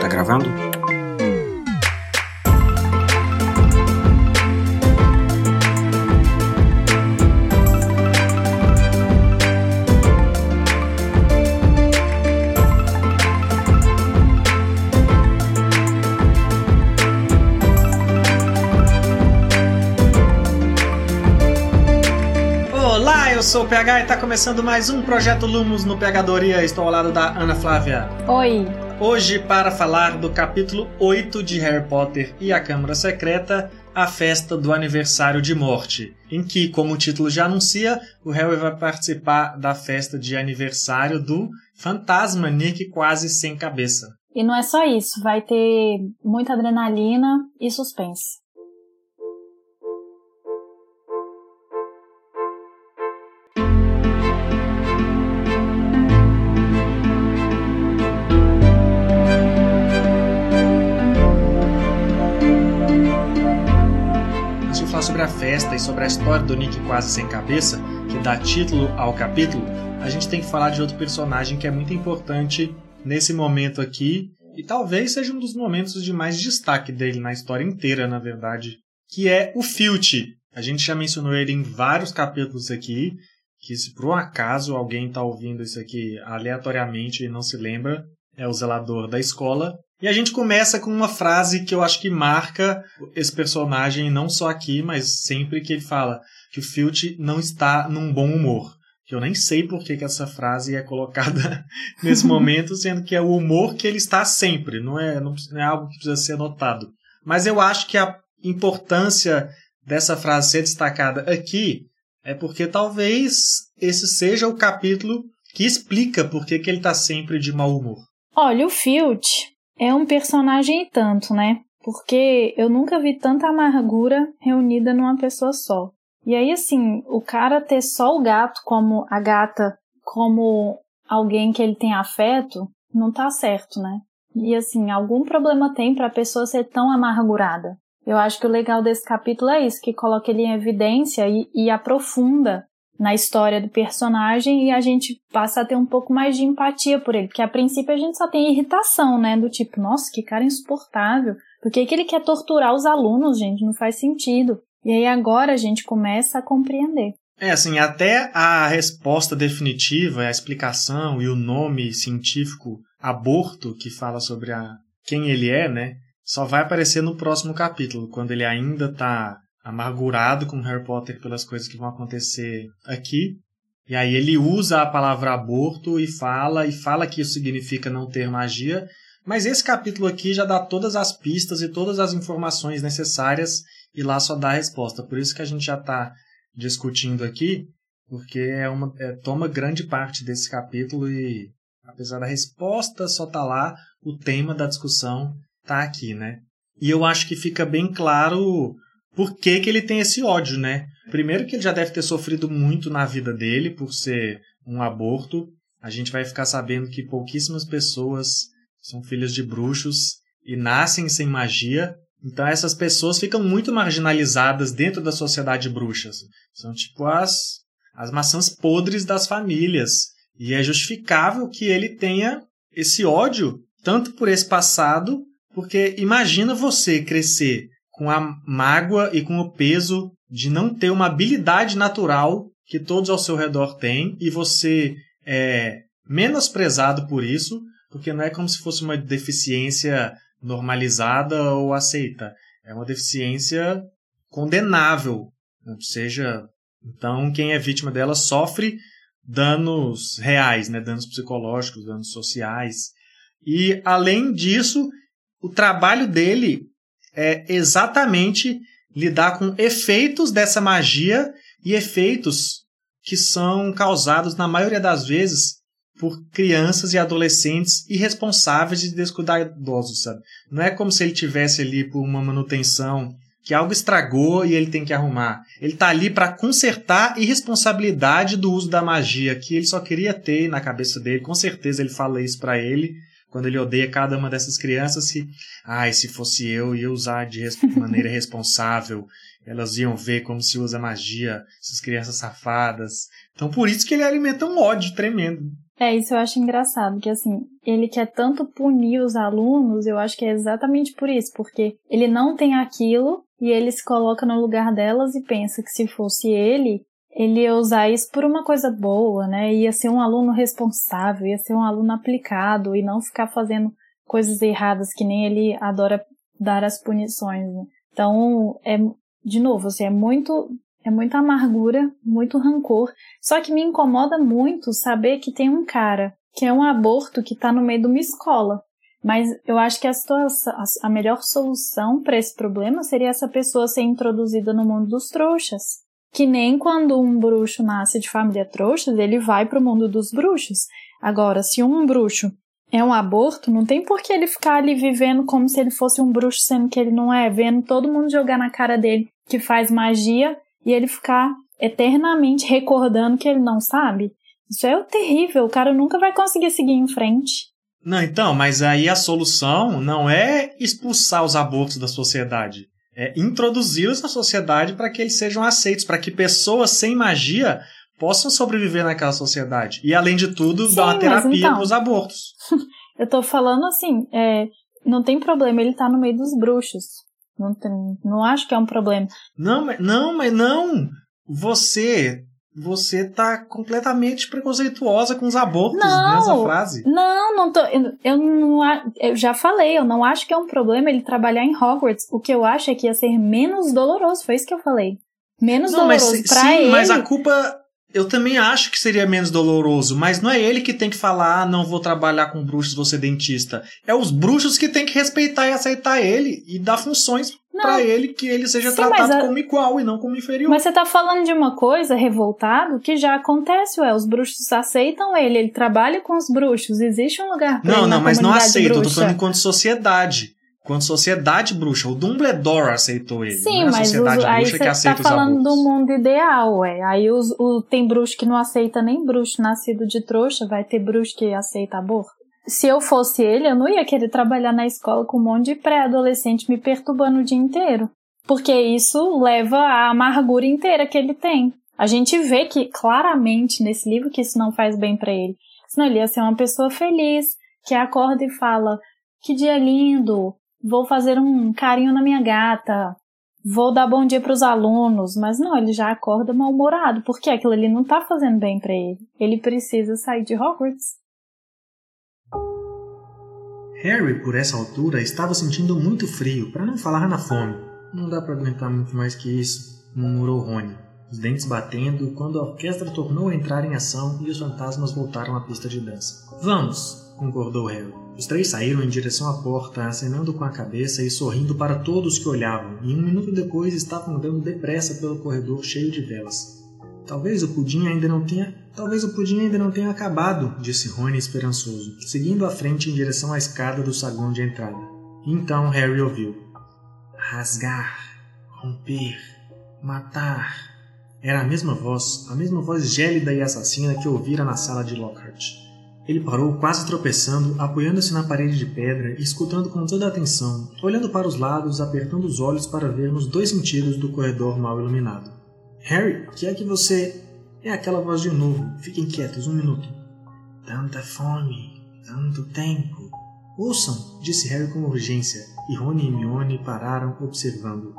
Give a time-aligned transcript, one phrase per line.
[0.00, 0.63] Tá gravando?
[23.54, 26.64] Sou o PH e está começando mais um Projeto Lumos no Pegadoria.
[26.64, 28.08] Estou ao lado da Ana Flávia.
[28.26, 28.66] Oi.
[29.00, 34.56] Hoje, para falar do capítulo 8 de Harry Potter e a Câmara Secreta, a festa
[34.56, 39.56] do aniversário de morte, em que, como o título já anuncia, o Harry vai participar
[39.56, 44.08] da festa de aniversário do fantasma Nick quase sem cabeça.
[44.34, 48.42] E não é só isso, vai ter muita adrenalina e suspense.
[65.24, 67.80] A festa e sobre a história do Nick quase sem cabeça,
[68.10, 69.64] que dá título ao capítulo,
[70.02, 74.28] a gente tem que falar de outro personagem que é muito importante nesse momento aqui,
[74.54, 78.76] e talvez seja um dos momentos de mais destaque dele na história inteira, na verdade,
[79.08, 80.26] que é o Filch.
[80.54, 83.12] A gente já mencionou ele em vários capítulos aqui,
[83.60, 88.04] que se por um acaso alguém está ouvindo isso aqui aleatoriamente e não se lembra,
[88.36, 89.74] é o zelador da escola.
[90.04, 92.84] E a gente começa com uma frase que eu acho que marca
[93.16, 96.20] esse personagem, não só aqui, mas sempre que ele fala
[96.52, 98.76] que o Filch não está num bom humor.
[99.06, 101.64] Que eu nem sei por que, que essa frase é colocada
[102.04, 105.62] nesse momento, sendo que é o humor que ele está sempre, não é, não é
[105.62, 106.92] algo que precisa ser notado.
[107.24, 109.48] Mas eu acho que a importância
[109.86, 111.86] dessa frase ser destacada aqui
[112.22, 113.36] é porque talvez
[113.80, 118.04] esse seja o capítulo que explica por que, que ele está sempre de mau humor.
[118.36, 121.60] Olha, o Filch, é um personagem e tanto, né?
[121.82, 125.90] Porque eu nunca vi tanta amargura reunida numa pessoa só.
[126.26, 130.78] E aí, assim, o cara ter só o gato como a gata, como
[131.08, 134.00] alguém que ele tem afeto, não tá certo, né?
[134.34, 137.76] E assim, algum problema tem para a pessoa ser tão amargurada.
[138.06, 141.48] Eu acho que o legal desse capítulo é isso, que coloca ele em evidência e,
[141.54, 142.66] e aprofunda
[142.98, 146.98] na história do personagem e a gente passa a ter um pouco mais de empatia
[146.98, 150.22] por ele, porque a princípio a gente só tem irritação, né, do tipo, nossa, que
[150.22, 154.60] cara insuportável, por que, que ele quer torturar os alunos, gente, não faz sentido.
[154.84, 157.14] E aí agora a gente começa a compreender.
[157.40, 164.20] É, assim, até a resposta definitiva, a explicação e o nome científico aborto, que fala
[164.20, 165.94] sobre a, quem ele é, né,
[166.24, 171.42] só vai aparecer no próximo capítulo, quando ele ainda está amargurado com Harry Potter pelas
[171.42, 173.38] coisas que vão acontecer aqui.
[173.88, 178.08] E aí ele usa a palavra aborto e fala, e fala que isso significa não
[178.08, 178.86] ter magia.
[179.24, 183.62] Mas esse capítulo aqui já dá todas as pistas e todas as informações necessárias
[183.94, 185.02] e lá só dá a resposta.
[185.02, 186.12] Por isso que a gente já está
[186.54, 187.66] discutindo aqui,
[188.06, 191.50] porque é uma, é, toma grande parte desse capítulo e
[191.84, 196.40] apesar da resposta só tá lá, o tema da discussão tá aqui, né?
[196.80, 198.74] E eu acho que fica bem claro
[199.14, 200.86] por que, que ele tem esse ódio, né?
[201.10, 205.48] Primeiro que ele já deve ter sofrido muito na vida dele por ser um aborto.
[205.80, 208.48] A gente vai ficar sabendo que pouquíssimas pessoas
[208.80, 211.94] são filhas de bruxos e nascem sem magia.
[212.24, 216.10] Então essas pessoas ficam muito marginalizadas dentro da sociedade bruxa.
[216.52, 217.60] São tipo as,
[217.94, 220.08] as maçãs podres das famílias.
[220.38, 222.42] E é justificável que ele tenha
[222.72, 225.22] esse ódio, tanto por esse passado,
[225.54, 231.06] porque imagina você crescer com a mágoa e com o peso de não ter uma
[231.06, 234.94] habilidade natural que todos ao seu redor têm e você
[235.24, 237.60] é menosprezado por isso,
[237.90, 240.12] porque não é como se fosse uma deficiência
[240.42, 242.34] normalizada ou aceita.
[242.64, 243.82] É uma deficiência
[244.28, 245.28] condenável.
[245.66, 246.42] Ou seja,
[246.84, 248.76] então quem é vítima dela sofre
[249.22, 250.80] danos reais, né?
[250.80, 252.90] danos psicológicos, danos sociais.
[253.46, 254.88] E além disso,
[255.40, 256.62] o trabalho dele
[257.16, 258.58] é exatamente
[258.94, 261.32] lidar com efeitos dessa magia
[261.64, 262.64] e efeitos
[263.02, 265.56] que são causados, na maioria das vezes,
[265.98, 270.20] por crianças e adolescentes irresponsáveis e descuidadosos, sabe?
[270.50, 273.14] Não é como se ele tivesse ali por uma manutenção
[273.44, 275.42] que algo estragou e ele tem que arrumar.
[275.60, 280.14] Ele está ali para consertar a irresponsabilidade do uso da magia que ele só queria
[280.14, 281.20] ter na cabeça dele.
[281.20, 282.94] Com certeza ele fala isso para ele
[283.34, 285.28] quando ele odeia cada uma dessas crianças, se,
[285.64, 289.08] ai, se fosse eu, ia usar de res maneira responsável,
[289.44, 293.08] elas iam ver como se usa magia, essas crianças safadas.
[293.34, 295.50] Então, por isso que ele alimenta um ódio tremendo.
[295.80, 300.16] É, isso eu acho engraçado, que assim, ele quer tanto punir os alunos, eu acho
[300.16, 304.40] que é exatamente por isso, porque ele não tem aquilo e ele se coloca no
[304.40, 306.82] lugar delas e pensa que se fosse ele,
[307.14, 309.54] ele ia usar isso por uma coisa boa, né?
[309.54, 313.72] Ia ser um aluno responsável, ia ser um aluno aplicado e não ficar fazendo
[314.04, 316.04] coisas erradas que nem ele adora
[316.38, 317.46] dar as punições.
[317.46, 317.64] Né?
[317.92, 318.78] Então, é
[319.24, 320.50] de novo, assim, é muito
[320.84, 322.92] é muita amargura, muito rancor.
[323.22, 327.32] Só que me incomoda muito saber que tem um cara que é um aborto que
[327.32, 328.60] está no meio de uma escola.
[329.02, 330.52] Mas eu acho que a, situação,
[330.82, 335.83] a melhor solução para esse problema seria essa pessoa ser introduzida no mundo dos trouxas.
[336.14, 340.12] Que nem quando um bruxo nasce de família trouxas, ele vai para o mundo dos
[340.12, 340.60] bruxos.
[341.02, 342.32] Agora, se um bruxo
[342.70, 346.00] é um aborto, não tem por que ele ficar ali vivendo como se ele fosse
[346.00, 349.38] um bruxo, sendo que ele não é, vendo todo mundo jogar na cara dele que
[349.38, 354.12] faz magia e ele ficar eternamente recordando que ele não sabe.
[354.50, 357.52] Isso é terrível, o cara nunca vai conseguir seguir em frente.
[357.84, 362.66] Não, então, mas aí a solução não é expulsar os abortos da sociedade.
[362.96, 367.60] É introduzi-los na sociedade para que eles sejam aceitos, para que pessoas sem magia
[367.98, 369.80] possam sobreviver naquela sociedade.
[369.82, 372.34] E, além de tudo, Sim, dar uma terapia então, para os abortos.
[372.98, 374.46] eu tô falando assim, é,
[374.84, 376.84] não tem problema ele tá no meio dos bruxos.
[377.38, 377.72] Não, tem,
[378.04, 379.08] não acho que é um problema.
[379.36, 380.88] Não, mas não, mas não.
[381.26, 382.24] Você
[382.54, 386.84] você tá completamente preconceituosa com os abortos não, nessa frase.
[386.86, 387.60] Não, não tô.
[387.60, 391.44] Eu, eu, não, eu já falei, eu não acho que é um problema ele trabalhar
[391.44, 392.06] em Hogwarts.
[392.12, 394.24] O que eu acho é que ia ser menos doloroso.
[394.24, 394.98] Foi isso que eu falei.
[395.40, 396.70] Menos não, doloroso mas, pra sim, ele.
[396.70, 397.63] Mas a culpa
[397.94, 401.42] eu também acho que seria menos doloroso, mas não é ele que tem que falar,
[401.42, 403.62] ah, não vou trabalhar com bruxos, vou ser dentista.
[403.86, 408.08] É os bruxos que tem que respeitar e aceitar ele e dar funções para ele
[408.08, 409.20] que ele seja Sim, tratado a...
[409.20, 410.50] como igual e não como inferior.
[410.50, 415.16] Mas você tá falando de uma coisa revoltado que já acontece, ué, os bruxos aceitam
[415.16, 418.32] ele, ele trabalha com os bruxos, existe um lugar pra Não, ele não, mas não
[418.32, 420.34] aceita, eu tô falando enquanto sociedade.
[420.64, 423.34] Quando sociedade bruxa, o Dumbledore aceitou ele.
[423.34, 426.56] Sim, não é mas sociedade os, aí você que aceita tá falando do mundo ideal,
[426.60, 426.82] ué.
[426.82, 430.78] Aí os, o, tem bruxo que não aceita nem bruxo nascido de trouxa, vai ter
[430.78, 432.12] bruxo que aceita aborto.
[432.46, 435.54] Se eu fosse ele, eu não ia querer trabalhar na escola com um monte de
[435.54, 437.90] pré-adolescente me perturbando o dia inteiro.
[438.26, 441.52] Porque isso leva à amargura inteira que ele tem.
[441.76, 445.36] A gente vê que claramente nesse livro que isso não faz bem para ele.
[445.68, 447.26] Senão ele ia ser uma pessoa feliz,
[447.66, 448.78] que acorda e fala:
[449.22, 450.34] Que dia lindo,
[450.64, 452.96] vou fazer um carinho na minha gata,
[453.44, 457.52] vou dar bom dia para os alunos, mas não, ele já acorda mal-humorado, porque aquilo
[457.52, 458.98] ali não tá fazendo bem para ele.
[459.20, 460.94] Ele precisa sair de Hogwarts.
[463.82, 467.54] Harry, por essa altura, estava sentindo muito frio, para não falar na fome.
[467.92, 470.74] Não dá para aguentar muito mais que isso, murmurou Rony,
[471.12, 475.36] os dentes batendo quando a orquestra tornou a entrar em ação e os fantasmas voltaram
[475.36, 476.26] à pista de dança.
[476.40, 478.03] Vamos, concordou Harry.
[478.16, 482.18] Os três saíram em direção à porta, acenando com a cabeça e sorrindo para todos
[482.18, 486.62] que olhavam, e um minuto depois estavam andando depressa pelo corredor cheio de velas.
[487.06, 488.54] Talvez o pudim ainda não tenha.
[488.74, 493.32] Talvez o pudim ainda não tenha acabado, disse Rony esperançoso, seguindo à frente em direção
[493.32, 494.78] à escada do saguão de entrada.
[495.26, 496.36] Então Harry ouviu.
[497.16, 497.94] Rasgar,
[498.48, 499.16] romper,
[499.82, 500.72] matar.
[501.22, 504.94] Era a mesma voz, a mesma voz gélida e assassina que ouvira na sala de
[504.94, 505.63] Lockhart.
[506.06, 510.70] Ele parou, quase tropeçando, apoiando-se na parede de pedra e escutando com toda a atenção,
[510.82, 514.78] olhando para os lados, apertando os olhos para ver nos dois sentidos do corredor mal
[514.78, 515.32] iluminado.
[515.80, 517.22] Harry, que é que você.
[517.62, 518.78] É aquela voz de novo.
[518.80, 519.88] Fiquem quietos um minuto.
[520.66, 523.10] Tanta fome, tanto tempo.
[523.56, 527.94] Ouçam, disse Harry com urgência, e Rony e Hermione pararam observando.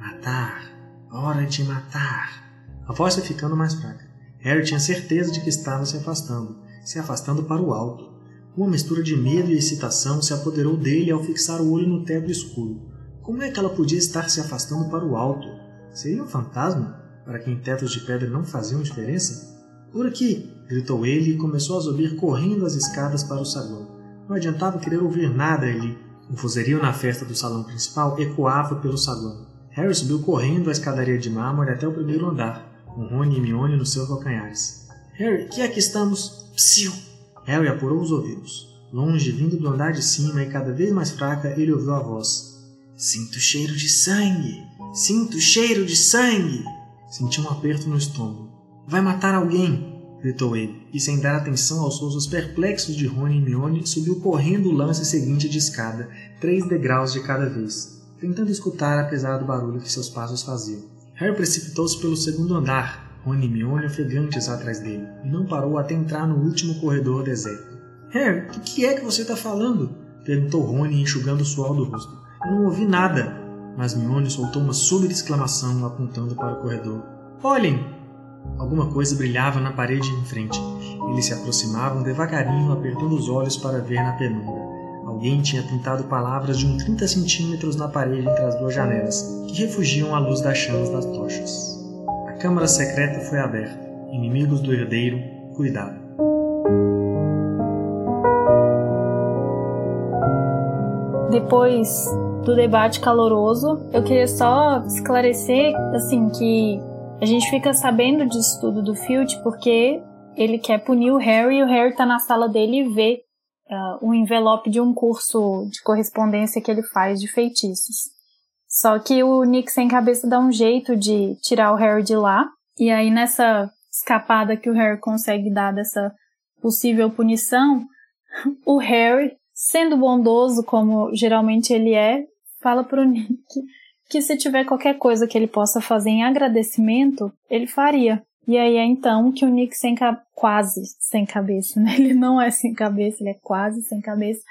[0.00, 0.72] Matar,
[1.12, 2.42] hora de matar.
[2.88, 4.08] A voz foi ficando mais fraca.
[4.40, 8.12] Harry tinha certeza de que estava se afastando se afastando para o alto.
[8.56, 12.30] Uma mistura de medo e excitação se apoderou dele ao fixar o olho no teto
[12.30, 12.82] escuro.
[13.22, 15.48] Como é que ela podia estar se afastando para o alto?
[15.92, 17.02] Seria um fantasma?
[17.24, 19.54] Para quem tetos de pedra não faziam diferença?
[19.90, 20.52] Por aqui!
[20.68, 23.88] gritou ele e começou a subir correndo as escadas para o saguão.
[24.28, 25.98] Não adiantava querer ouvir nada ali.
[26.30, 29.46] O vozerio na festa do salão principal ecoava pelo saguão.
[29.70, 33.76] Harry subiu correndo a escadaria de mármore até o primeiro andar, com Rony e Mione
[33.76, 34.83] nos seus calcanhares.
[35.16, 36.44] Harry, que aqui estamos?
[36.56, 36.92] Psiu!
[37.44, 38.74] Harry apurou os ouvidos.
[38.92, 42.54] Longe, vindo do andar de cima e cada vez mais fraca, ele ouviu a voz.
[42.96, 44.60] Sinto cheiro de sangue!
[44.92, 46.64] Sinto cheiro de sangue!
[47.08, 48.50] Sentiu um aperto no estômago.
[48.88, 49.94] Vai matar alguém!
[50.20, 54.70] gritou ele, e sem dar atenção aos sorrisos perplexos de Rony e Mione, subiu correndo
[54.70, 56.08] o lance seguinte de escada,
[56.40, 60.82] três degraus de cada vez, tentando escutar apesar do barulho que seus passos faziam.
[61.14, 65.94] Harry precipitou-se pelo segundo andar, Rony e Mione ofegantes atrás dele, e não parou até
[65.94, 67.74] entrar no último corredor deserto.
[68.10, 69.90] Harry, o que é que você está falando?
[70.24, 72.12] perguntou Rony enxugando o suor do rosto.
[72.44, 73.34] Eu não ouvi nada,
[73.76, 77.02] mas Mione soltou uma súbita exclamação apontando para o corredor.
[77.42, 77.82] Olhem!
[78.58, 80.60] Alguma coisa brilhava na parede em frente.
[81.10, 84.62] Eles se aproximavam devagarinho, apertando os olhos para ver na penumbra.
[85.06, 89.62] Alguém tinha pintado palavras de uns 30 centímetros na parede entre as duas janelas, que
[89.62, 91.83] refugiam a luz das chamas das tochas.
[92.44, 93.80] Câmara secreta foi aberta.
[94.12, 95.18] Inimigos do herdeiro,
[95.56, 95.98] cuidado.
[101.30, 101.88] Depois
[102.44, 106.78] do debate caloroso, eu queria só esclarecer, assim, que
[107.18, 110.02] a gente fica sabendo disso tudo do Filch porque
[110.36, 113.22] ele quer punir o Harry e o Harry tá na sala dele e vê
[113.70, 118.12] uh, um envelope de um curso de correspondência que ele faz de feitiços.
[118.74, 122.50] Só que o Nick sem cabeça dá um jeito de tirar o Harry de lá.
[122.76, 126.12] E aí nessa escapada que o Harry consegue dar dessa
[126.60, 127.84] possível punição,
[128.66, 132.24] o Harry, sendo bondoso como geralmente ele é,
[132.60, 133.30] fala pro Nick
[134.10, 138.22] que se tiver qualquer coisa que ele possa fazer em agradecimento, ele faria.
[138.46, 139.94] E aí é então que o Nick sem
[140.34, 141.94] quase sem cabeça, né?
[141.96, 144.42] Ele não é sem cabeça, ele é quase sem cabeça.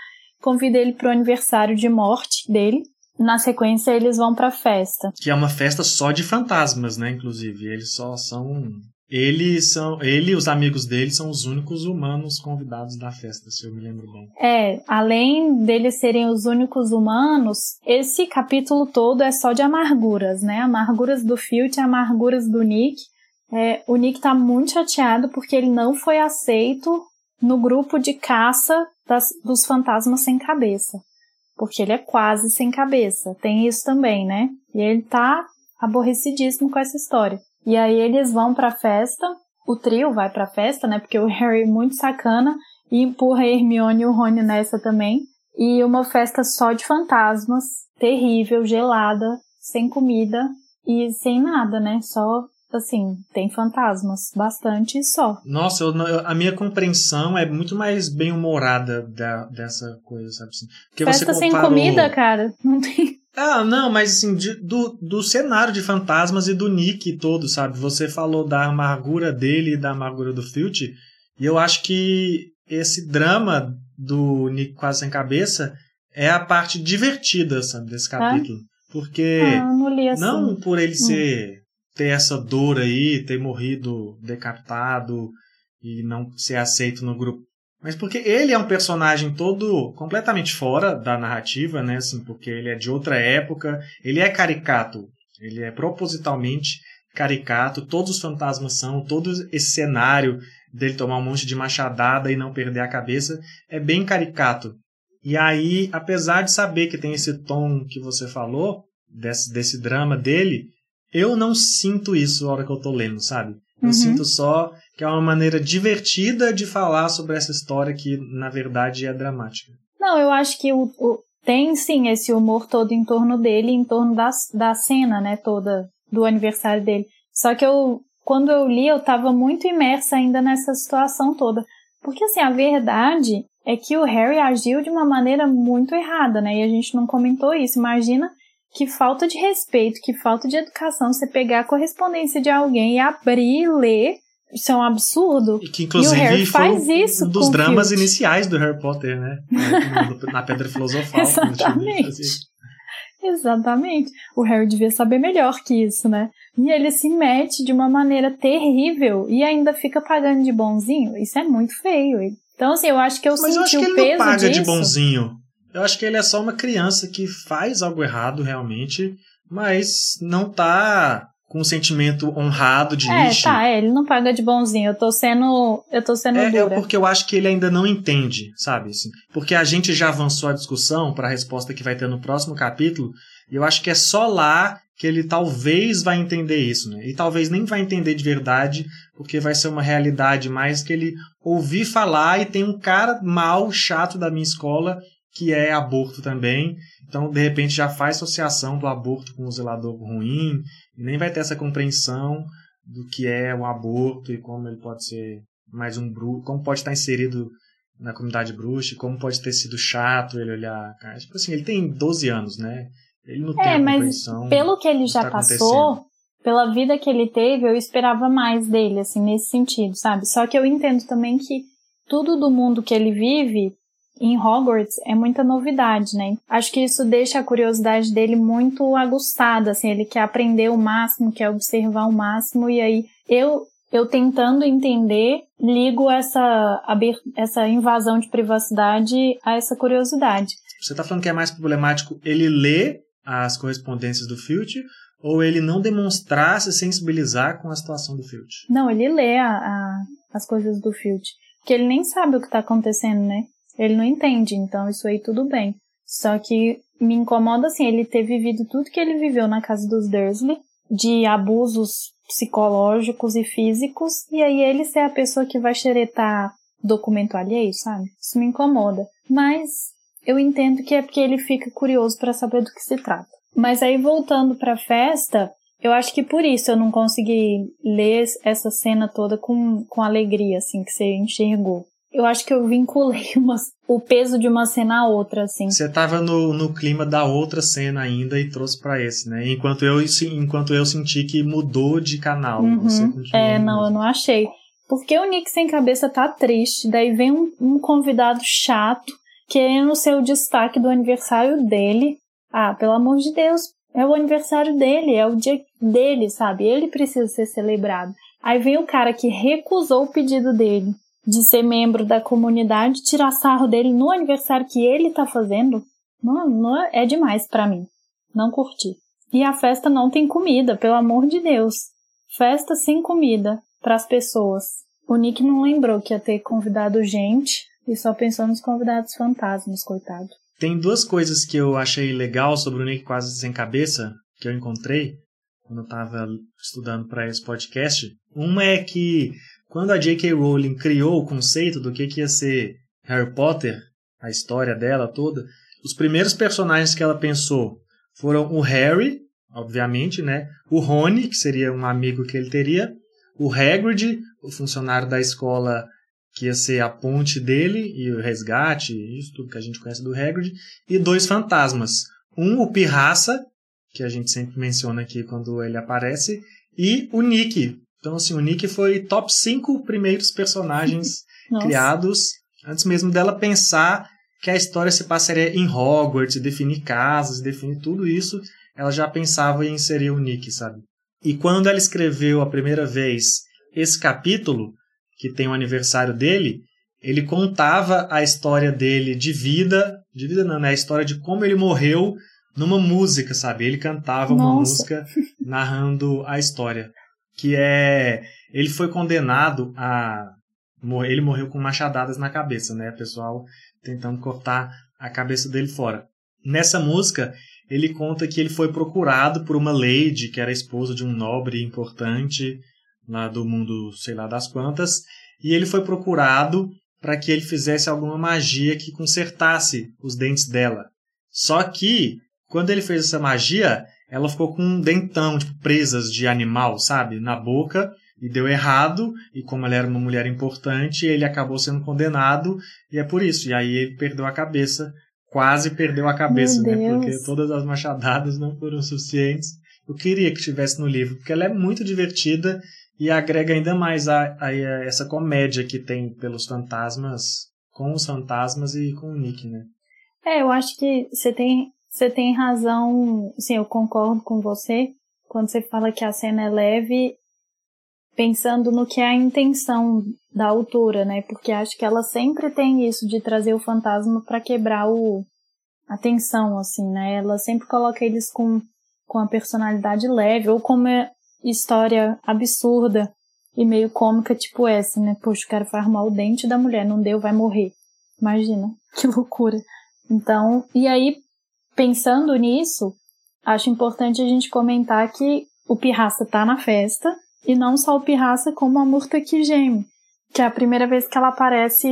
[0.41, 2.83] Convida ele pro aniversário de morte dele.
[3.19, 5.11] Na sequência eles vão pra festa.
[5.15, 7.11] Que é uma festa só de fantasmas, né?
[7.11, 8.71] Inclusive, eles só são
[9.09, 13.67] ele, são, ele e os amigos dele são os únicos humanos convidados da festa, se
[13.67, 14.27] eu me lembro bem.
[14.39, 20.61] É, além deles serem os únicos humanos, esse capítulo todo é só de amarguras, né?
[20.61, 22.95] Amarguras do Filch, amarguras do Nick.
[23.53, 27.03] É, o Nick tá muito chateado porque ele não foi aceito
[27.39, 30.97] no grupo de caça das, dos fantasmas sem cabeça.
[31.55, 33.35] Porque ele é quase sem cabeça.
[33.41, 34.49] Tem isso também, né?
[34.73, 35.45] E ele tá
[35.79, 37.39] aborrecidíssimo com essa história.
[37.65, 39.25] E aí eles vão pra festa,
[39.67, 40.99] o trio vai pra festa, né?
[40.99, 42.55] Porque o Harry é muito sacana
[42.91, 45.21] e empurra a Hermione e o Rony nessa também.
[45.55, 47.63] E uma festa só de fantasmas,
[47.99, 50.49] terrível, gelada, sem comida
[50.85, 51.99] e sem nada, né?
[52.01, 52.43] Só
[52.77, 55.39] assim, tem fantasmas, bastante e só.
[55.45, 55.93] Nossa, eu,
[56.25, 60.67] a minha compreensão é muito mais bem humorada da, dessa coisa, sabe assim?
[60.89, 63.17] Porque Festa sem comida, cara, não tem.
[63.35, 67.77] Ah, não, mas assim, de, do, do cenário de fantasmas e do Nick todo, sabe?
[67.79, 70.93] Você falou da amargura dele e da amargura do Filch,
[71.39, 75.73] e eu acho que esse drama do Nick quase sem cabeça
[76.15, 78.59] é a parte divertida, sabe, desse capítulo.
[78.91, 80.21] Porque ah, não, assim.
[80.21, 80.95] não por ele hum.
[80.95, 81.62] ser
[81.95, 85.29] ter essa dor aí, ter morrido decapitado
[85.81, 87.43] e não ser aceito no grupo
[87.83, 91.97] mas porque ele é um personagem todo completamente fora da narrativa, né?
[91.97, 95.09] Assim, porque ele é de outra época, ele é caricato,
[95.41, 96.79] ele é propositalmente
[97.13, 100.39] caricato, todos os fantasmas são, todo esse cenário
[100.73, 103.37] dele tomar um monte de machadada e não perder a cabeça
[103.69, 104.73] é bem caricato.
[105.21, 110.17] E aí, apesar de saber que tem esse tom que você falou, desse, desse drama
[110.17, 110.69] dele,
[111.13, 113.55] eu não sinto isso na hora que eu tô lendo, sabe?
[113.81, 113.93] Eu uhum.
[113.93, 119.05] sinto só que é uma maneira divertida de falar sobre essa história que, na verdade,
[119.05, 119.71] é dramática.
[119.99, 123.83] Não, eu acho que o, o, tem sim esse humor todo em torno dele, em
[123.83, 127.05] torno da, da cena, né, toda do aniversário dele.
[127.33, 131.65] Só que eu, quando eu li, eu estava muito imersa ainda nessa situação toda.
[132.01, 136.57] Porque, assim, a verdade é que o Harry agiu de uma maneira muito errada, né?
[136.57, 137.79] E a gente não comentou isso.
[137.79, 138.29] Imagina
[138.73, 142.99] que falta de respeito, que falta de educação você pegar a correspondência de alguém e
[142.99, 144.15] abrir e ler.
[144.51, 145.59] Isso é um absurdo.
[145.63, 149.19] E que inclusive e o Harry faz isso um dos dramas iniciais do Harry Potter,
[149.19, 149.37] né?
[150.31, 151.21] Na Pedra Filosofal.
[151.21, 152.21] Exatamente.
[153.23, 154.11] Exatamente.
[154.35, 156.29] O Harry devia saber melhor que isso, né?
[156.57, 161.17] E ele se mete de uma maneira terrível e ainda fica pagando de bonzinho.
[161.17, 162.19] Isso é muito feio.
[162.53, 164.49] Então, assim, eu acho que eu Mas senti eu acho que ele peso não paga
[164.49, 164.59] disso.
[164.59, 165.31] de bonzinho.
[165.73, 169.15] Eu acho que ele é só uma criança que faz algo errado realmente,
[169.49, 174.41] mas não tá com um sentimento honrado de É, tá, é, ele não paga de
[174.41, 174.89] bonzinho.
[174.89, 176.75] Eu tô sendo, eu tô sendo é, dura.
[176.75, 178.89] É porque eu acho que ele ainda não entende, sabe?
[178.89, 182.19] Assim, porque a gente já avançou a discussão para a resposta que vai ter no
[182.19, 183.11] próximo capítulo,
[183.51, 187.07] e eu acho que é só lá que ele talvez vai entender isso, né?
[187.07, 191.13] E talvez nem vai entender de verdade, porque vai ser uma realidade mais que ele
[191.43, 194.97] ouvir falar e tem um cara mal, chato da minha escola
[195.33, 196.77] que é aborto também.
[197.07, 200.61] Então, de repente, já faz associação do aborto com o zelador ruim,
[200.97, 202.45] e nem vai ter essa compreensão
[202.85, 206.79] do que é o aborto e como ele pode ser mais um bruxo, como pode
[206.79, 207.49] estar inserido
[207.99, 210.93] na comunidade bruxa, como pode ter sido chato ele olhar.
[211.19, 212.87] Tipo assim, ele tem 12 anos, né?
[213.25, 216.05] Ele não é, tem mas pelo que ele já tá passou,
[216.43, 220.27] pela vida que ele teve, eu esperava mais dele, assim, nesse sentido, sabe?
[220.27, 221.63] Só que eu entendo também que
[222.07, 223.73] tudo do mundo que ele vive
[224.23, 226.37] em Hogwarts é muita novidade, né?
[226.47, 231.33] Acho que isso deixa a curiosidade dele muito aguçada, assim, ele quer aprender o máximo,
[231.33, 236.81] quer observar o máximo, e aí eu eu tentando entender, ligo essa,
[237.37, 239.15] essa invasão de privacidade
[239.45, 240.55] a essa curiosidade.
[240.81, 244.81] Você está falando que é mais problemático ele ler as correspondências do Filch
[245.21, 248.65] ou ele não demonstrar se sensibilizar com a situação do Filch?
[248.67, 249.99] Não, ele lê a, a,
[250.33, 251.29] as coisas do Filch.
[251.59, 253.43] Porque ele nem sabe o que está acontecendo, né?
[253.77, 255.75] Ele não entende, então isso aí tudo bem.
[256.05, 260.09] Só que me incomoda assim, ele ter vivido tudo que ele viveu na casa dos
[260.09, 260.57] Dursley,
[260.89, 266.53] de abusos psicológicos e físicos, e aí ele ser a pessoa que vai xeretar
[266.83, 268.05] documento alheio, sabe?
[268.21, 269.07] Isso me incomoda.
[269.29, 269.69] Mas
[270.25, 273.27] eu entendo que é porque ele fica curioso para saber do que se trata.
[273.55, 275.51] Mas aí voltando para a festa,
[275.81, 280.57] eu acho que por isso eu não consegui ler essa cena toda com, com alegria,
[280.57, 283.55] assim, que você enxergou eu acho que eu vinculei uma,
[283.87, 285.69] o peso de uma cena a outra, assim.
[285.69, 289.49] Você tava no, no clima da outra cena ainda e trouxe para esse, né?
[289.49, 289.99] Enquanto eu,
[290.31, 292.61] enquanto eu senti que mudou de canal.
[292.61, 293.23] Uhum.
[293.33, 294.47] é, não, eu não achei.
[294.87, 299.11] Porque o Nick sem cabeça tá triste, daí vem um, um convidado chato
[299.49, 302.17] querendo ser o destaque do aniversário dele.
[302.51, 303.61] Ah, pelo amor de Deus,
[303.95, 306.65] é o aniversário dele, é o dia dele, sabe?
[306.65, 308.13] Ele precisa ser celebrado.
[308.43, 310.93] Aí vem o cara que recusou o pedido dele
[311.25, 315.83] de ser membro da comunidade, tirar sarro dele no aniversário que ele tá fazendo,
[316.21, 317.85] não, não é demais para mim.
[318.33, 318.95] Não curti.
[319.31, 321.75] E a festa não tem comida, pelo amor de Deus.
[322.37, 324.63] Festa sem comida para as pessoas.
[325.07, 329.83] O Nick não lembrou que ia ter convidado gente e só pensou nos convidados fantasmas,
[329.83, 330.29] coitado.
[330.59, 334.53] Tem duas coisas que eu achei legal sobre o Nick quase sem cabeça que eu
[334.53, 335.15] encontrei
[335.63, 336.27] quando eu estava
[336.61, 338.07] estudando para esse podcast.
[338.35, 339.31] Uma é que
[339.73, 340.33] quando a J.K.
[340.33, 343.81] Rowling criou o conceito do que, que ia ser Harry Potter,
[344.21, 345.43] a história dela toda,
[345.83, 347.79] os primeiros personagens que ela pensou
[348.15, 350.47] foram o Harry, obviamente, né?
[350.69, 352.93] O Rony, que seria um amigo que ele teria,
[353.35, 355.87] o Hagrid, o funcionário da escola
[356.35, 360.03] que ia ser a ponte dele e o resgate, isso tudo que a gente conhece
[360.03, 360.53] do Hagrid,
[360.87, 362.03] e dois fantasmas.
[362.37, 363.43] Um, o Pirraça,
[363.89, 366.43] que a gente sempre menciona aqui quando ele aparece,
[366.77, 371.23] e o Nick, então, assim, o Nick foi top 5 primeiros personagens
[371.63, 372.33] criados
[372.67, 374.09] antes mesmo dela pensar
[374.41, 378.41] que a história se passaria em Hogwarts, definir casas, definir tudo isso,
[378.75, 380.81] ela já pensava em inserir o Nick, sabe?
[381.23, 384.73] E quando ela escreveu a primeira vez esse capítulo,
[385.17, 386.59] que tem o aniversário dele,
[387.01, 390.69] ele contava a história dele de vida, de vida não, né?
[390.69, 392.15] A história de como ele morreu
[392.57, 393.63] numa música, sabe?
[393.63, 394.43] Ele cantava Nossa.
[394.43, 395.05] uma música
[395.39, 396.91] narrando a história
[397.35, 400.29] que é ele foi condenado a
[401.05, 402.91] ele morreu com machadadas na cabeça, né?
[402.91, 403.45] Pessoal
[403.81, 404.69] tentando cortar
[404.99, 406.05] a cabeça dele fora.
[406.45, 407.33] Nessa música,
[407.69, 411.63] ele conta que ele foi procurado por uma lady que era esposa de um nobre
[411.63, 412.59] importante
[413.07, 415.03] lá do mundo, sei lá das quantas,
[415.41, 416.69] e ele foi procurado
[417.01, 420.85] para que ele fizesse alguma magia que consertasse os dentes dela.
[421.29, 422.17] Só que
[422.47, 427.19] quando ele fez essa magia, ela ficou com um dentão, tipo, presas de animal, sabe?
[427.19, 431.83] Na boca, e deu errado, e como ela era uma mulher importante, ele acabou sendo
[431.83, 432.59] condenado,
[432.91, 433.49] e é por isso.
[433.49, 434.93] E aí ele perdeu a cabeça,
[435.31, 436.77] quase perdeu a cabeça, Meu né?
[436.77, 436.97] Deus.
[436.97, 439.49] Porque todas as machadadas não foram suficientes.
[439.89, 442.61] Eu queria que estivesse no livro, porque ela é muito divertida
[442.99, 448.05] e agrega ainda mais a, a, a essa comédia que tem pelos fantasmas, com os
[448.05, 449.63] fantasmas e com o Nick, né?
[450.23, 454.95] É, eu acho que você tem você tem razão, sim, eu concordo com você
[455.27, 457.15] quando você fala que a cena é leve,
[458.15, 460.01] pensando no que é a intenção
[460.33, 461.21] da autora, né?
[461.21, 465.23] Porque acho que ela sempre tem isso de trazer o fantasma para quebrar o
[465.87, 467.15] a tensão, assim, né?
[467.15, 468.59] Ela sempre coloca eles com
[469.05, 471.11] com a personalidade leve ou com uma
[471.43, 473.13] história absurda
[473.55, 475.15] e meio cômica, tipo essa, né?
[475.21, 477.71] Poxa, o cara vai arrumar o dente da mulher, não deu, vai morrer.
[478.19, 479.59] Imagina, que loucura.
[480.09, 481.22] Então, e aí
[481.75, 482.93] pensando nisso,
[483.45, 488.01] acho importante a gente comentar que o Pirraça tá na festa, e não só o
[488.01, 489.85] Pirraça, como a Murta que geme,
[490.33, 491.87] que é a primeira vez que ela aparece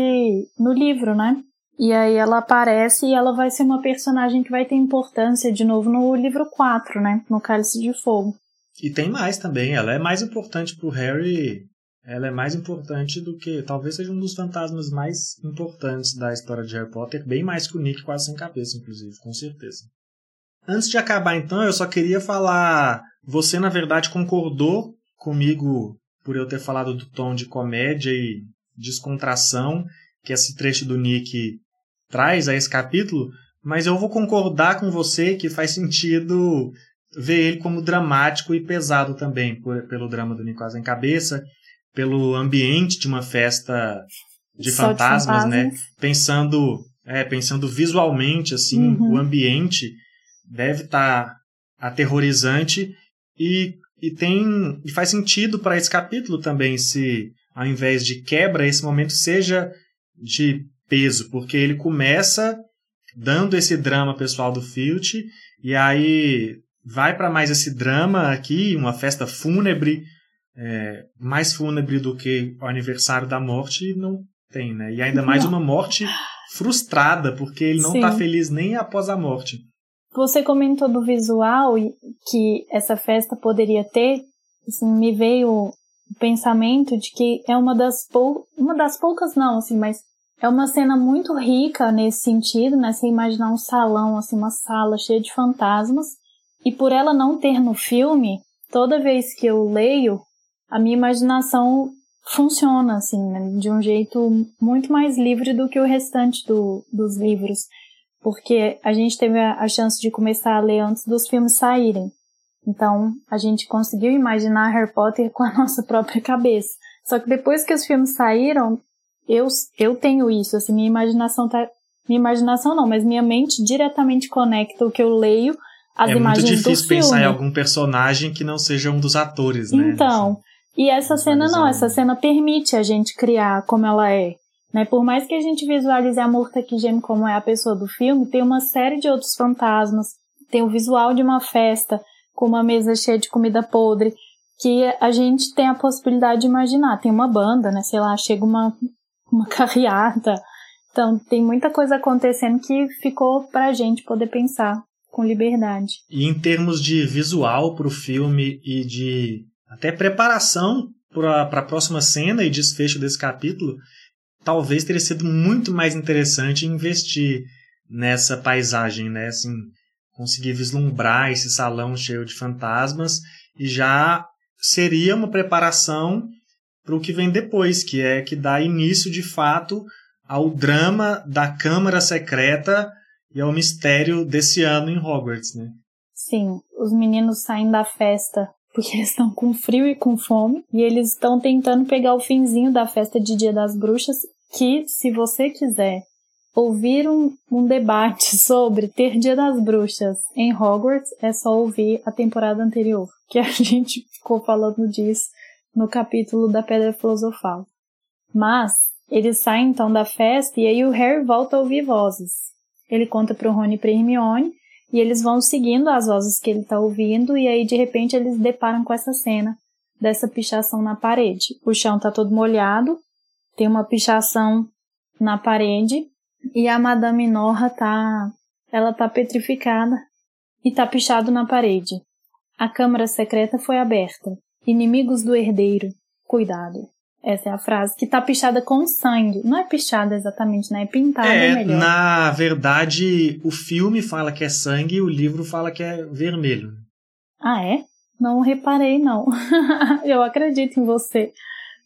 [0.57, 1.37] no livro, né?
[1.77, 5.63] E aí ela aparece e ela vai ser uma personagem que vai ter importância de
[5.63, 7.23] novo no livro 4, né?
[7.29, 8.35] No Cálice de Fogo.
[8.81, 11.65] E tem mais também, ela é mais importante pro Harry
[12.03, 13.61] ela é mais importante do que.
[13.61, 17.77] Talvez seja um dos fantasmas mais importantes da história de Harry Potter, bem mais que
[17.77, 19.83] o Nick quase sem cabeça, inclusive, com certeza.
[20.67, 23.01] Antes de acabar, então, eu só queria falar.
[23.23, 28.41] Você, na verdade, concordou comigo por eu ter falado do tom de comédia e
[28.75, 29.85] descontração
[30.23, 31.59] que esse trecho do Nick
[32.09, 33.31] traz a esse capítulo,
[33.63, 36.71] mas eu vou concordar com você que faz sentido
[37.15, 41.43] ver ele como dramático e pesado também, por, pelo drama do Nicolas em Cabeça,
[41.93, 44.05] pelo ambiente de uma festa
[44.57, 45.71] de fantasmas, de né?
[45.99, 49.13] Pensando, é, pensando visualmente, assim, uhum.
[49.13, 49.91] o ambiente
[50.49, 51.35] deve estar tá
[51.79, 52.93] aterrorizante
[53.37, 58.67] e, e tem e faz sentido para esse capítulo também se ao invés de quebra
[58.67, 59.71] esse momento seja
[60.15, 62.57] de peso, porque ele começa
[63.15, 65.23] dando esse drama pessoal do Filch
[65.63, 70.03] e aí vai para mais esse drama aqui, uma festa fúnebre,
[70.55, 74.19] é, mais fúnebre do que o aniversário da morte, não
[74.51, 74.93] tem, né?
[74.93, 76.05] E ainda mais uma morte
[76.53, 79.59] frustrada, porque ele não está feliz nem após a morte.
[80.13, 81.75] Você comentou do visual
[82.29, 84.21] que essa festa poderia ter,
[84.67, 85.73] assim, me veio o
[86.19, 88.45] pensamento de que é uma das pou...
[88.57, 89.99] uma das poucas não, assim, mas
[90.41, 92.91] é uma cena muito rica nesse sentido, né?
[92.91, 96.07] Você imaginar um salão, assim, uma sala cheia de fantasmas.
[96.65, 100.19] E por ela não ter no filme, toda vez que eu leio,
[100.71, 101.91] a minha imaginação
[102.23, 103.59] funciona, assim, né?
[103.59, 107.65] de um jeito muito mais livre do que o restante do, dos livros.
[108.21, 112.11] Porque a gente teve a, chance de começar a ler antes dos filmes saírem.
[112.65, 116.69] Então, a gente conseguiu imaginar Harry Potter com a nossa própria cabeça.
[117.03, 118.79] Só que depois que os filmes saíram,
[119.27, 121.67] eu, eu tenho isso, assim, minha imaginação tá.
[122.07, 125.55] Minha imaginação não, mas minha mente diretamente conecta o que eu leio
[125.95, 126.51] às é imagens do filme.
[126.51, 129.91] É muito difícil pensar em algum personagem que não seja um dos atores, né?
[129.91, 130.39] Então,
[130.77, 134.35] e essa cena não, essa cena permite a gente criar como ela é.
[134.73, 134.85] Né?
[134.85, 137.87] Por mais que a gente visualize a Murta que geme como é a pessoa do
[137.87, 140.07] filme, tem uma série de outros fantasmas,
[140.49, 142.01] tem o visual de uma festa
[142.33, 144.13] com uma mesa cheia de comida podre,
[144.59, 146.99] que a gente tem a possibilidade de imaginar.
[146.99, 147.81] Tem uma banda, né?
[147.81, 148.75] Sei lá, chega uma
[149.31, 150.35] uma carreata.
[150.91, 155.95] Então, tem muita coisa acontecendo que ficou pra gente poder pensar com liberdade.
[156.09, 162.01] E em termos de visual para o filme e de até preparação para a próxima
[162.01, 163.77] cena e desfecho desse capítulo,
[164.43, 167.41] talvez teria sido muito mais interessante investir
[167.89, 169.27] nessa paisagem, né?
[169.27, 169.55] Assim,
[170.11, 173.21] conseguir vislumbrar esse salão cheio de fantasmas
[173.57, 174.25] e já
[174.57, 176.27] seria uma preparação
[176.83, 179.85] para o que vem depois, que é que dá início de fato
[180.27, 182.91] ao drama da Câmara Secreta
[183.33, 185.69] e ao mistério desse ano em Hogwarts, né?
[186.13, 190.81] Sim, os meninos saem da festa porque eles estão com frio e com fome e
[190.81, 194.17] eles estão tentando pegar o finzinho da festa de Dia das Bruxas,
[194.53, 196.03] que se você quiser
[196.55, 202.11] ouvir um, um debate sobre ter Dia das Bruxas em Hogwarts, é só ouvir a
[202.11, 205.25] temporada anterior, que a gente ficou falando disso
[205.75, 207.65] no capítulo da Pedra Filosofal.
[208.33, 208.73] Mas
[209.09, 212.51] eles saem então da festa e aí o Harry volta a ouvir vozes.
[212.89, 214.53] Ele conta para o Rony e para Hermione
[214.91, 218.37] e eles vão seguindo as vozes que ele está ouvindo e aí de repente eles
[218.37, 219.57] deparam com essa cena
[219.99, 221.55] dessa pichação na parede.
[221.65, 222.97] O chão está todo molhado,
[223.55, 224.67] tem uma pichação
[225.19, 226.05] na parede
[226.55, 228.31] e a Madame Norra tá,
[228.71, 230.01] ela tá petrificada
[230.63, 232.01] e tá pichado na parede.
[232.57, 235.87] A câmara secreta foi aberta Inimigos do herdeiro,
[236.27, 236.87] cuidado.
[237.23, 239.41] Essa é a frase que tá pichada com sangue.
[239.43, 240.83] Não é pichada exatamente, né?
[240.83, 241.77] É pintada é, melhor.
[241.77, 246.73] Na verdade, o filme fala que é sangue e o livro fala que é vermelho.
[247.39, 247.83] Ah, é?
[248.19, 249.25] Não reparei, não.
[250.03, 251.31] eu acredito em você,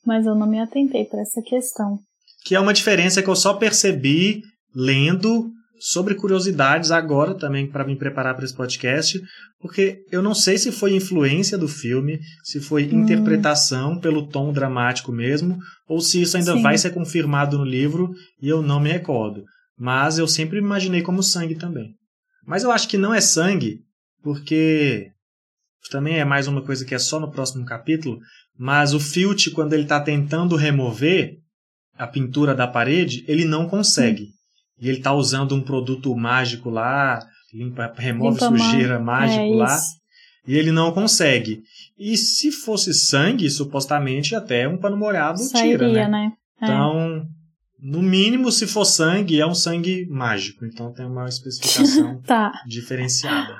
[0.05, 1.99] mas eu não me atentei para essa questão.
[2.45, 4.41] Que é uma diferença que eu só percebi
[4.73, 9.21] lendo sobre curiosidades agora também para me preparar para esse podcast,
[9.59, 13.01] porque eu não sei se foi influência do filme, se foi hum.
[13.01, 15.57] interpretação pelo tom dramático mesmo,
[15.87, 16.61] ou se isso ainda Sim.
[16.61, 19.43] vai ser confirmado no livro e eu não me recordo.
[19.77, 21.93] Mas eu sempre imaginei como sangue também.
[22.45, 23.79] Mas eu acho que não é sangue,
[24.23, 25.09] porque
[25.91, 28.19] também é mais uma coisa que é só no próximo capítulo,
[28.57, 31.37] mas o Filch, quando ele está tentando remover
[31.97, 34.29] a pintura da parede, ele não consegue.
[34.79, 37.19] E ele tá usando um produto mágico lá,
[37.53, 39.79] limpa, remove limpa sujeira mágico é lá,
[40.47, 41.63] e ele não consegue.
[41.97, 46.07] E se fosse sangue, supostamente até um pano molhado Sairia, tira, né?
[46.07, 46.31] né?
[46.61, 46.65] É.
[46.65, 47.25] Então,
[47.79, 50.65] no mínimo, se for sangue, é um sangue mágico.
[50.65, 52.51] Então tem uma especificação tá.
[52.67, 53.59] diferenciada.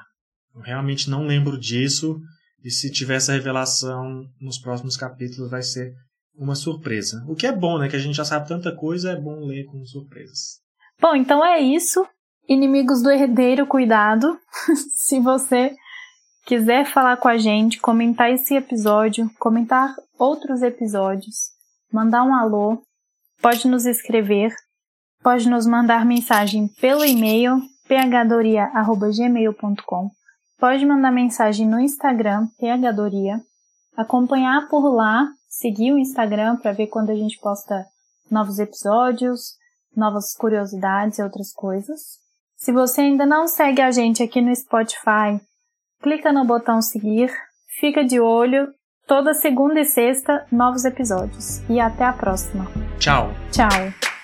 [0.53, 2.19] Eu realmente não lembro disso.
[2.63, 5.93] E se tiver essa revelação nos próximos capítulos, vai ser
[6.35, 7.23] uma surpresa.
[7.27, 7.87] O que é bom, né?
[7.87, 10.64] Que a gente já sabe tanta coisa, é bom ler com surpresas.
[10.99, 12.05] Bom, então é isso.
[12.47, 14.39] Inimigos do herdeiro, cuidado.
[14.95, 15.75] Se você
[16.45, 21.49] quiser falar com a gente, comentar esse episódio, comentar outros episódios,
[21.91, 22.81] mandar um alô,
[23.41, 24.55] pode nos escrever,
[25.21, 30.09] pode nos mandar mensagem pelo e-mail phdoria@gmail.com,
[30.59, 33.41] pode mandar mensagem no Instagram phdoria,
[33.97, 37.87] acompanhar por lá, seguir o Instagram para ver quando a gente posta
[38.29, 39.55] novos episódios,
[39.95, 42.19] novas curiosidades e outras coisas.
[42.55, 45.39] Se você ainda não segue a gente aqui no Spotify,
[46.01, 47.31] clica no botão seguir,
[47.79, 48.73] fica de olho.
[49.07, 51.59] Toda segunda e sexta, novos episódios.
[51.69, 52.65] E até a próxima.
[52.97, 53.29] Tchau.
[53.51, 54.14] Tchau.